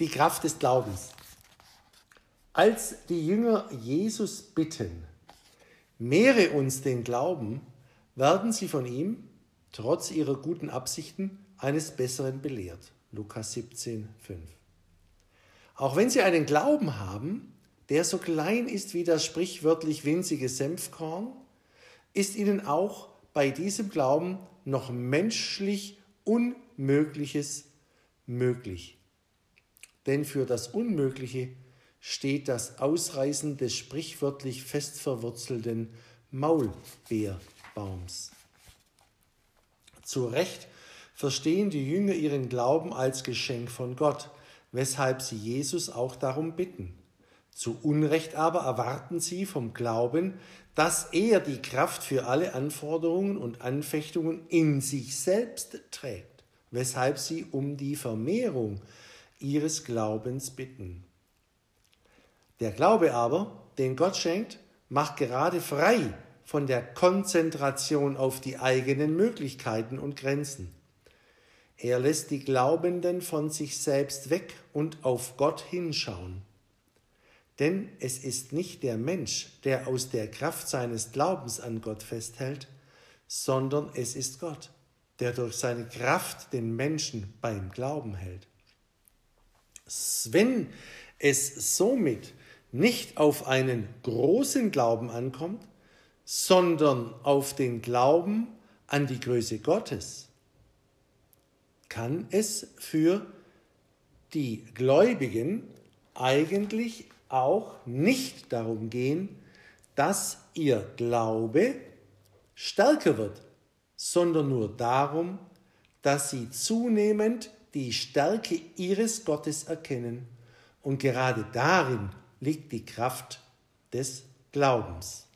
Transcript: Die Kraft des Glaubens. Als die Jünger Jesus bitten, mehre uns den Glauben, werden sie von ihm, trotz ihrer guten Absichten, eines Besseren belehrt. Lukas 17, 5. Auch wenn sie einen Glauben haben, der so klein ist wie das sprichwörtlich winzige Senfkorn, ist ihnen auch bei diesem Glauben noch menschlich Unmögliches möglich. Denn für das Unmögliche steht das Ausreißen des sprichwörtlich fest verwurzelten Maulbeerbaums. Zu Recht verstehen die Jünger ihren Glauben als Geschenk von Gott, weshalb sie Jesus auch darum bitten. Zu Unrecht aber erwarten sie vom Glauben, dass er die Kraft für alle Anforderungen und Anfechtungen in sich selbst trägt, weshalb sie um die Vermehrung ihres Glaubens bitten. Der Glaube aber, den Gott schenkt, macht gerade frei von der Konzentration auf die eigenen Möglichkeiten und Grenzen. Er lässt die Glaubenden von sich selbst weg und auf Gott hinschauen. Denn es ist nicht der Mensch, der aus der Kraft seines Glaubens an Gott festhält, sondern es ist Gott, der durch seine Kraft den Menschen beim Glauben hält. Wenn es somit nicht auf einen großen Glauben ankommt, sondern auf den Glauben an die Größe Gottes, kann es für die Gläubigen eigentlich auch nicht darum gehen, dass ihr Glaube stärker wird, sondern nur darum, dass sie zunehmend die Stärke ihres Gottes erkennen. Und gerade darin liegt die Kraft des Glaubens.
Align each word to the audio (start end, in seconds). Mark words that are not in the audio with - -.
Die 0.00 0.08
Kraft 0.08 0.44
des 0.44 0.58
Glaubens. 0.58 1.10
Als 2.54 2.94
die 3.10 3.26
Jünger 3.26 3.70
Jesus 3.82 4.40
bitten, 4.40 5.04
mehre 5.98 6.52
uns 6.52 6.80
den 6.80 7.04
Glauben, 7.04 7.60
werden 8.14 8.50
sie 8.50 8.66
von 8.66 8.86
ihm, 8.86 9.28
trotz 9.72 10.10
ihrer 10.10 10.36
guten 10.36 10.70
Absichten, 10.70 11.44
eines 11.58 11.90
Besseren 11.90 12.40
belehrt. 12.40 12.92
Lukas 13.12 13.52
17, 13.52 14.08
5. 14.22 14.40
Auch 15.74 15.96
wenn 15.96 16.08
sie 16.08 16.22
einen 16.22 16.46
Glauben 16.46 16.98
haben, 16.98 17.52
der 17.90 18.04
so 18.04 18.16
klein 18.16 18.68
ist 18.68 18.94
wie 18.94 19.04
das 19.04 19.22
sprichwörtlich 19.22 20.06
winzige 20.06 20.48
Senfkorn, 20.48 21.30
ist 22.14 22.36
ihnen 22.36 22.66
auch 22.66 23.10
bei 23.34 23.50
diesem 23.50 23.90
Glauben 23.90 24.38
noch 24.64 24.90
menschlich 24.90 25.98
Unmögliches 26.24 27.66
möglich. 28.24 28.99
Denn 30.06 30.24
für 30.24 30.46
das 30.46 30.68
Unmögliche 30.68 31.50
steht 32.00 32.48
das 32.48 32.78
Ausreißen 32.78 33.56
des 33.56 33.74
sprichwörtlich 33.74 34.62
fest 34.62 35.00
verwurzelten 35.00 35.90
Maulbeerbaums. 36.30 38.30
Zu 40.02 40.26
Recht 40.26 40.68
verstehen 41.14 41.70
die 41.70 41.88
Jünger 41.88 42.14
ihren 42.14 42.48
Glauben 42.48 42.92
als 42.92 43.24
Geschenk 43.24 43.70
von 43.70 43.96
Gott, 43.96 44.30
weshalb 44.72 45.20
sie 45.20 45.36
Jesus 45.36 45.90
auch 45.90 46.16
darum 46.16 46.56
bitten. 46.56 46.96
Zu 47.52 47.76
Unrecht 47.82 48.36
aber 48.36 48.60
erwarten 48.60 49.20
sie 49.20 49.44
vom 49.44 49.74
Glauben, 49.74 50.34
dass 50.74 51.12
er 51.12 51.40
die 51.40 51.60
Kraft 51.60 52.02
für 52.02 52.26
alle 52.26 52.54
Anforderungen 52.54 53.36
und 53.36 53.60
Anfechtungen 53.60 54.46
in 54.48 54.80
sich 54.80 55.18
selbst 55.18 55.78
trägt, 55.90 56.44
weshalb 56.70 57.18
sie 57.18 57.44
um 57.50 57.76
die 57.76 57.96
Vermehrung 57.96 58.80
ihres 59.40 59.84
Glaubens 59.84 60.50
bitten. 60.50 61.04
Der 62.60 62.70
Glaube 62.70 63.14
aber, 63.14 63.70
den 63.78 63.96
Gott 63.96 64.16
schenkt, 64.16 64.58
macht 64.88 65.16
gerade 65.16 65.60
frei 65.60 66.14
von 66.44 66.66
der 66.66 66.82
Konzentration 66.82 68.16
auf 68.16 68.40
die 68.40 68.58
eigenen 68.58 69.16
Möglichkeiten 69.16 69.98
und 69.98 70.16
Grenzen. 70.16 70.74
Er 71.76 71.98
lässt 71.98 72.30
die 72.30 72.40
Glaubenden 72.40 73.22
von 73.22 73.50
sich 73.50 73.78
selbst 73.78 74.28
weg 74.28 74.54
und 74.72 74.98
auf 75.02 75.36
Gott 75.38 75.62
hinschauen. 75.62 76.42
Denn 77.58 77.88
es 78.00 78.18
ist 78.18 78.52
nicht 78.52 78.82
der 78.82 78.98
Mensch, 78.98 79.60
der 79.64 79.86
aus 79.86 80.10
der 80.10 80.30
Kraft 80.30 80.68
seines 80.68 81.12
Glaubens 81.12 81.60
an 81.60 81.80
Gott 81.80 82.02
festhält, 82.02 82.68
sondern 83.26 83.90
es 83.94 84.16
ist 84.16 84.40
Gott, 84.40 84.70
der 85.20 85.32
durch 85.32 85.54
seine 85.54 85.86
Kraft 85.86 86.52
den 86.52 86.74
Menschen 86.74 87.32
beim 87.40 87.70
Glauben 87.70 88.14
hält. 88.14 88.49
Wenn 90.30 90.68
es 91.18 91.76
somit 91.76 92.32
nicht 92.72 93.16
auf 93.16 93.46
einen 93.46 93.88
großen 94.02 94.70
Glauben 94.70 95.10
ankommt, 95.10 95.66
sondern 96.24 97.12
auf 97.24 97.54
den 97.54 97.82
Glauben 97.82 98.46
an 98.86 99.06
die 99.06 99.18
Größe 99.18 99.58
Gottes, 99.58 100.28
kann 101.88 102.28
es 102.30 102.68
für 102.76 103.26
die 104.32 104.64
Gläubigen 104.74 105.64
eigentlich 106.14 107.06
auch 107.28 107.74
nicht 107.86 108.52
darum 108.52 108.90
gehen, 108.90 109.36
dass 109.96 110.38
ihr 110.54 110.88
Glaube 110.96 111.74
stärker 112.54 113.18
wird, 113.18 113.42
sondern 113.96 114.48
nur 114.48 114.68
darum, 114.76 115.38
dass 116.02 116.30
sie 116.30 116.48
zunehmend 116.50 117.50
die 117.74 117.92
Stärke 117.92 118.60
ihres 118.76 119.24
Gottes 119.24 119.64
erkennen. 119.64 120.26
Und 120.82 120.98
gerade 120.98 121.46
darin 121.52 122.10
liegt 122.40 122.72
die 122.72 122.84
Kraft 122.84 123.40
des 123.92 124.24
Glaubens. 124.52 125.26